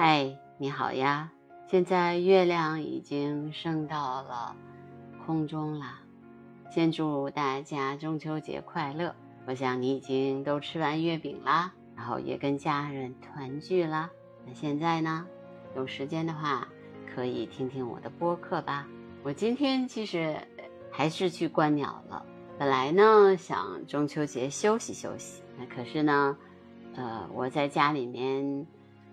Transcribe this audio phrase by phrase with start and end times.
[0.00, 1.32] 嗨，你好呀！
[1.66, 4.54] 现在月亮已经升到了
[5.26, 5.86] 空中了，
[6.70, 9.12] 先祝大家中秋节快乐！
[9.44, 14.08] 我想你已经都吃完月饼啦，然后也跟家人团聚啦。
[14.46, 15.26] 那现在呢，
[15.74, 16.68] 有时间的话
[17.12, 18.86] 可以听听我的播客吧。
[19.24, 20.36] 我今天其实
[20.92, 22.24] 还是去观鸟了。
[22.56, 26.38] 本来呢想中秋节休息休息，那可是呢，
[26.94, 28.64] 呃，我在家里面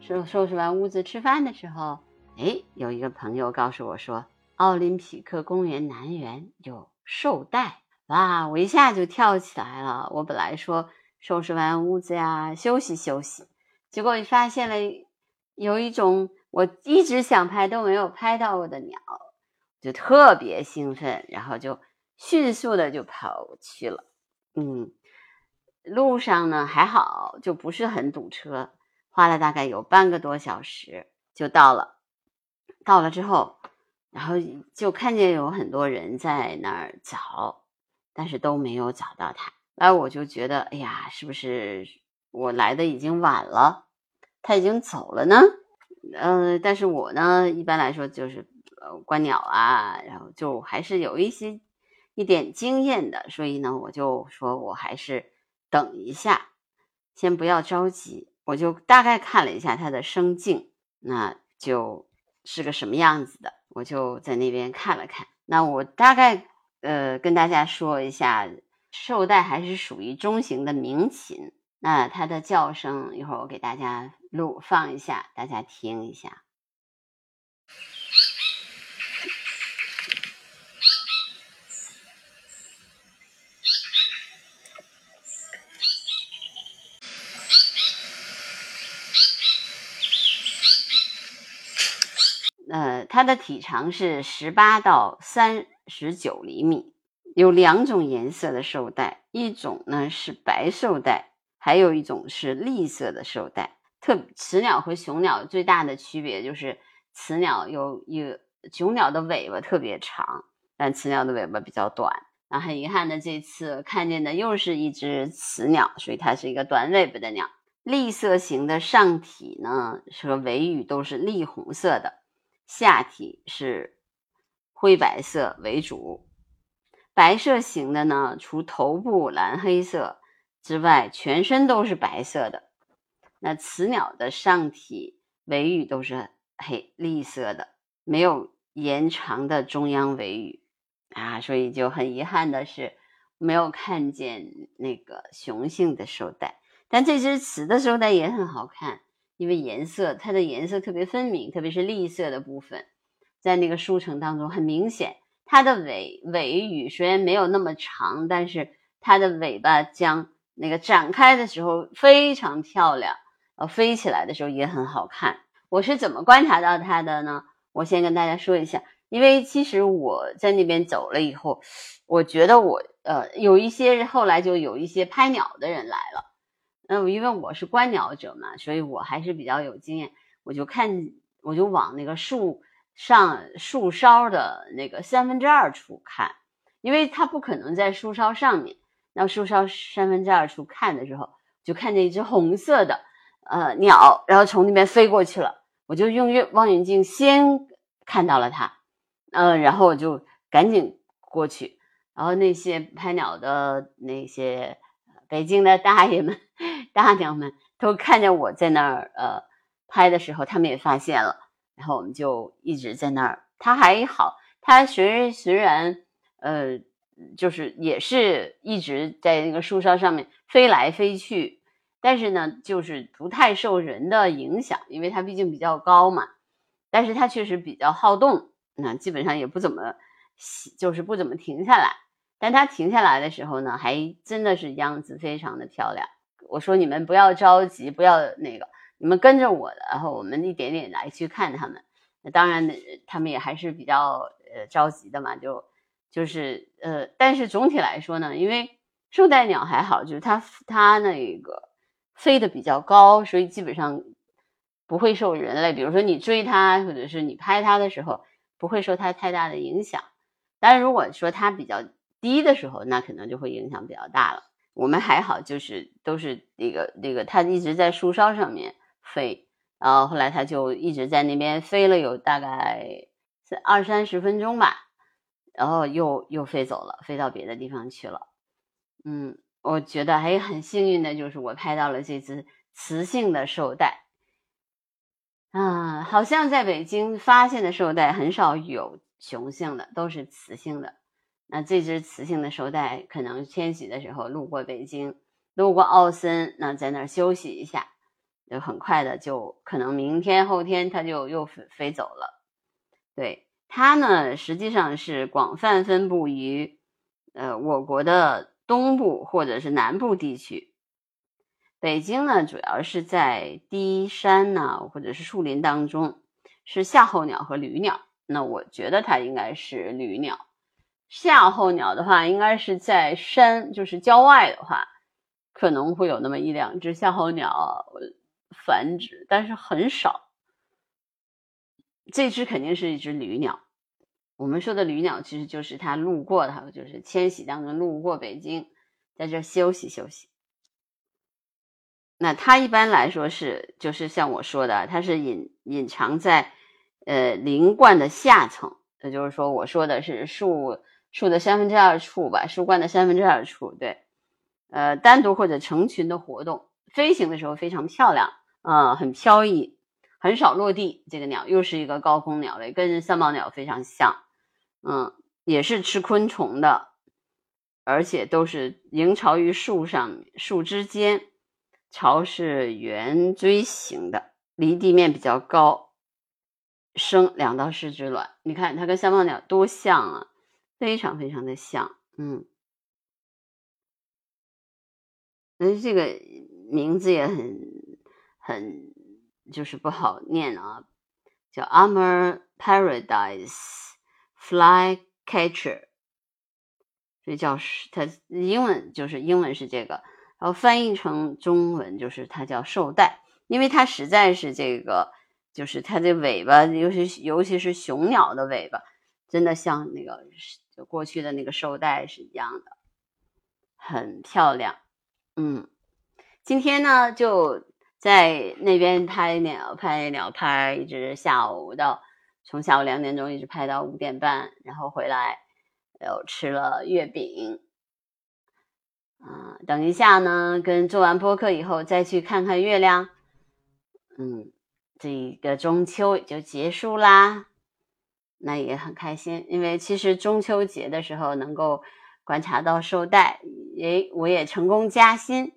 [0.00, 1.98] 收收拾完屋子吃饭的时候，
[2.38, 4.26] 哎，有一个朋友告诉我说，
[4.56, 7.82] 奥林匹克公园南园有绶带。
[8.06, 8.48] 哇！
[8.48, 10.08] 我一下就跳起来了。
[10.14, 10.88] 我本来说
[11.20, 13.44] 收拾完屋子呀，休息休息，
[13.90, 14.76] 结果发现了
[15.54, 18.98] 有一种我一直想拍都没有拍到过的鸟，
[19.82, 21.80] 就特别兴奋，然后就
[22.16, 24.06] 迅速的就跑去了。
[24.54, 24.90] 嗯，
[25.82, 28.70] 路上呢还好，就不是很堵车，
[29.10, 31.96] 花了大概有半个多小时就到了。
[32.84, 33.58] 到了之后，
[34.10, 34.34] 然后
[34.74, 37.64] 就看见有很多人在那儿找。
[38.14, 41.86] 但是都没有找到他，那我就觉得，哎呀，是不是
[42.32, 43.86] 我来的已经晚了，
[44.42, 45.40] 他已经走了呢？
[46.18, 48.50] 嗯，但是我呢，一般来说就是
[48.82, 51.60] 呃观鸟啊，然后就还是有一些
[52.16, 55.30] 一点经验的，所以呢，我就说我还是
[55.70, 56.48] 等一下，
[57.14, 62.08] 先不要着急，我就大概看了一下它的生境，那就
[62.46, 66.46] 是个什么样子的，我就在那边看了看，那我大概。
[66.80, 68.48] 呃，跟大家说一下，
[68.92, 71.50] 绶带还是属于中型的鸣禽。
[71.80, 76.44] 那它的叫声，一会儿我给大家录放一下，大家听一下。
[92.70, 95.66] 呃，它的体长是十八到三。
[95.88, 96.92] 十九厘米，
[97.34, 103.78] 有两种颜色的绶带，一种呢是白绶带，还有一种是栗色的绶带。
[104.00, 106.78] 特雌鸟和雄鸟最大的区别就是，
[107.12, 108.38] 雌鸟有有
[108.72, 110.44] 雄鸟的尾巴特别长，
[110.76, 112.12] 但雌鸟的尾巴比较短。
[112.48, 117.46] 那很遗憾的，这次看见的又是一只雌鸟，所以它是一个短尾巴的鸟。
[117.82, 122.12] 栗色型的上体呢和尾羽都是栗红色的，
[122.68, 123.96] 下体是。
[124.80, 126.24] 灰白色为主，
[127.12, 130.20] 白色型的呢，除头部蓝黑色
[130.62, 132.68] 之外，全身都是白色的。
[133.40, 137.70] 那雌鸟的上体尾羽都是黑栗色的，
[138.04, 140.62] 没有延长的中央尾羽
[141.10, 142.96] 啊，所以就很遗憾的是
[143.36, 146.60] 没有看见那个雄性的绶带。
[146.88, 149.00] 但这只雌的绶带也很好看，
[149.38, 152.84] 因为颜色它的颜色特别分明，特别是栗色的部分。
[153.40, 155.16] 在那个书城当中，很明显，
[155.46, 163.14] 它的尾尾羽虽然没有那么长，但是它的尾巴将那个展开的时候非常漂亮，
[163.56, 165.38] 呃，飞起来的时候也很好看。
[165.68, 167.44] 我是怎么观察到它的呢？
[167.72, 171.60] 我先跟大家说一下，因为其实我在那边走了以后，
[172.06, 176.24] 我觉得我呃有一些后来就有一些拍鸟的人来了，
[176.88, 180.10] 嗯，因为我是观鸟者嘛，所以我还是比较有经验，
[180.42, 180.90] 我就看
[181.42, 182.60] 我就往那个树。
[182.94, 186.32] 上树梢的那个三分之二处看，
[186.80, 188.74] 因为它不可能在树梢上面。
[189.12, 191.30] 那树梢三分之二处看的时候，
[191.62, 193.00] 就看见一只红色的
[193.48, 195.62] 呃鸟，然后从那边飞过去了。
[195.86, 197.68] 我就用望远镜先
[198.04, 198.72] 看到了它，
[199.30, 201.78] 嗯，然后我就赶紧过去。
[202.16, 204.76] 然后那些拍鸟的那些
[205.28, 206.36] 北京的大爷们、
[206.98, 209.44] 大娘们都看见我在那儿呃
[209.86, 211.36] 拍的时候，他们也发现了。
[211.76, 215.98] 然后我们就一直在那儿，它还好，它虽虽然
[216.40, 216.80] 呃，
[217.36, 221.62] 就是也是一直在那个树梢上面飞来飞去，
[222.00, 226.24] 但是呢，就是不太受人的影响，因为它毕竟比较高嘛。
[226.90, 229.94] 但是它确实比较好动，那基本上也不怎么，
[230.76, 231.92] 就是不怎么停下来。
[232.40, 236.08] 但它停下来的时候呢，还真的是样子非常的漂亮。
[236.48, 238.68] 我说你们不要着急，不要那个。
[239.00, 241.84] 你们跟着我，然后我们一点点来去看他们。
[242.20, 242.68] 那当然，
[243.06, 245.64] 他们也还是比较呃着急的嘛，就
[246.10, 251.68] 就是呃，但是总体来说呢，因为树袋鸟还好，就是它它那个
[252.16, 254.02] 飞得比较高，所以基本上
[254.88, 258.24] 不会受人类，比如说你追它或者是你拍它的时候，
[258.58, 260.02] 不会受它太大的影响。
[260.58, 261.84] 但是如果说它比较
[262.20, 264.47] 低的时候，那可能就会影响比较大了。
[264.78, 268.76] 我们还好，就是都是那个那个，它一直在树梢上面。
[269.02, 269.48] 飞，
[269.80, 273.08] 然后后来它就一直在那边飞了有大概
[273.64, 274.76] 二三十分钟吧，
[275.52, 278.28] 然后又又飞走了，飞到别的地方去了。
[279.04, 284.04] 嗯，我觉得还很幸运的就是我拍到了这只雌性的绶带。
[285.50, 290.94] 啊，好像在北京发现的绶带很少有雄性的，都是雌性的。
[291.50, 295.14] 那这只雌性的绶带可能迁徙的时候路过北京，
[295.54, 297.88] 路过奥森，那在那儿休息一下，
[298.50, 302.42] 就很快的就可能明天后天它就又飞飞走了。
[303.14, 306.78] 对它呢，实际上是广泛分布于
[307.32, 310.74] 呃我国的东部或者是南部地区。
[311.80, 316.20] 北京呢，主要是在低山呐，或者是树林当中，
[316.64, 318.00] 是夏候鸟和旅鸟。
[318.26, 320.47] 那我觉得它应该是旅鸟。
[321.08, 324.86] 夏候鸟的话，应该是在山，就是郊外的话，
[325.52, 327.86] 可能会有那么一两只夏候鸟
[328.50, 330.28] 繁殖，但是很少。
[332.12, 333.60] 这只肯定是一只旅鸟。
[334.36, 338.70] 我们说的旅鸟，其实就是它路过，它就是迁徙当中路过北京，
[339.16, 340.28] 在这休息休息。
[342.18, 346.52] 那它一般来说是，就是像我说的，它是隐隐藏在
[347.04, 350.78] 呃林冠的下层，也就是说，我说的是树
[351.10, 353.98] 树的三分之二处吧，树冠的三分之二处，对，
[354.70, 358.30] 呃，单独或者成群的活动，飞行的时候非常漂亮，
[358.62, 359.78] 啊，很飘逸，
[360.18, 361.04] 很少落地。
[361.10, 364.16] 这个鸟又是一个高空鸟类，跟三宝鸟非常像，
[364.82, 365.14] 嗯，
[365.44, 366.88] 也是吃昆虫的，
[367.84, 371.22] 而且都是营巢于树上，树枝间。
[371.90, 375.94] 巢是圆锥形的，离地面比较高，
[376.94, 378.28] 生两到四只卵。
[378.42, 380.26] 你看它跟三宝鸟多像啊，
[380.78, 381.96] 非常非常的像。
[382.16, 382.44] 嗯，
[385.56, 386.20] 但是这个
[386.70, 387.60] 名字也很
[388.38, 388.94] 很
[389.52, 390.84] 就是不好念啊，
[391.52, 393.92] 叫 Armor Paradise
[394.38, 395.88] Flycatcher，
[397.24, 397.58] 所以叫
[397.92, 400.02] 它英文就是英文是这个。
[400.40, 405.10] 然后翻译成中文就是它叫绶带，因为它实在是这个，
[405.52, 408.80] 就是它的尾巴，尤其尤其是雄鸟的尾巴，
[409.26, 410.24] 真的像那个
[410.78, 412.76] 就过去的那个绶带是一样的，
[413.74, 414.76] 很漂亮。
[415.34, 415.68] 嗯，
[416.44, 417.64] 今天呢就
[417.98, 422.00] 在那边拍鸟，拍鸟拍，一直下午到
[422.44, 425.40] 从下午两点钟一直拍到五点半，然后回来
[426.00, 427.60] 又吃了月饼。
[429.18, 433.08] 啊，等一下呢，跟做完播客以后再去看看月亮。
[434.16, 434.52] 嗯，
[434.96, 437.46] 这个中秋也就结束啦，
[438.38, 441.82] 那也很开心，因为其实中秋节的时候能够
[442.24, 443.40] 观察到绶带，
[443.78, 445.52] 诶，我也成功加薪，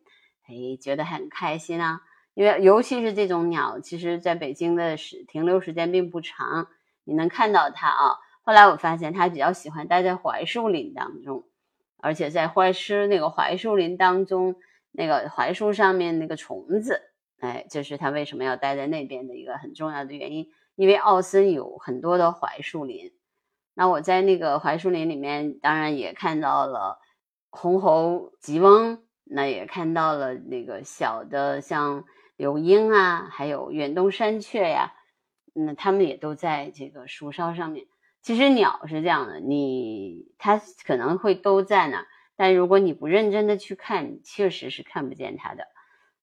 [0.47, 2.01] 诶，觉得很开心啊。
[2.33, 6.67] 因为尤其是这种鸟，其实在北京的时停留时间并不长，
[7.03, 8.15] 你能看到它啊。
[8.43, 11.43] 后来我发现它比较喜欢待在槐树林当中。
[12.03, 14.55] 而且在槐吃那个槐树林当中，
[14.91, 16.99] 那个槐树上面那个虫子，
[17.39, 20.47] 哎，这是它为什么要待在那边的一个很重要的原因。
[20.81, 23.11] 因为奥森有很多的槐树林，
[23.75, 26.97] 那我在那个槐树林里面，当然也看到了
[27.51, 32.05] 红喉吉翁，那也看到了那个小的像
[32.35, 34.95] 柳莺啊，还有远东山雀呀，
[35.53, 37.85] 那它们也都在这个树梢上面。
[38.23, 45.67] 其实鸟是这样的，你它可能会都在那儿，但如果你不认真的去看，确实是看不见它的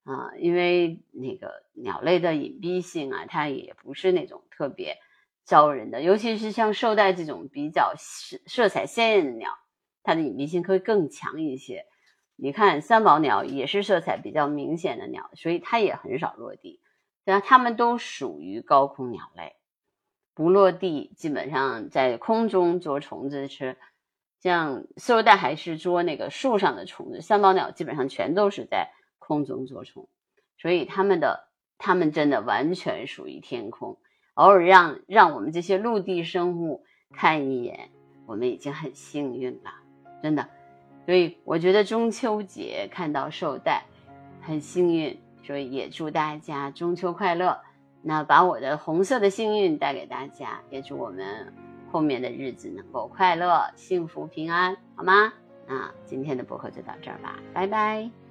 [0.03, 4.99] 啊，因为那个鸟类的隐蔽性啊，它也不是那种特别
[5.45, 9.51] 招人的，尤其是像绶带这种比较色色彩鲜艳的鸟，
[10.03, 11.87] 它的隐蔽性会更强一些。
[12.35, 16.81] 你看三宝鸟也是色彩比较明显的鸟，所以它也很少落地，
[17.25, 19.55] 但它们都属于高空鸟类。
[20.35, 23.77] 不落地，基本上在空中捉虫子吃。
[24.41, 30.09] 像绶带还是捉那个树上的虫子，三宝鸟基本上全都是在空中捉虫，
[30.59, 33.99] 所以它们的它们真的完全属于天空。
[34.39, 37.91] 偶尔让让我们这些陆地生物看一眼，
[38.25, 39.71] 我们已经很幸运了，
[40.23, 40.49] 真的。
[41.07, 43.83] 所以我觉得中秋节看到绶带
[44.41, 47.59] 很幸运，所以也祝大家中秋快乐。
[48.01, 51.53] 那把我的红色的幸运带给大家，也祝我们
[51.91, 55.33] 后面的日子能够快乐、幸福、平安，好吗？
[55.67, 58.28] 那今天的播客就到这儿吧，拜拜。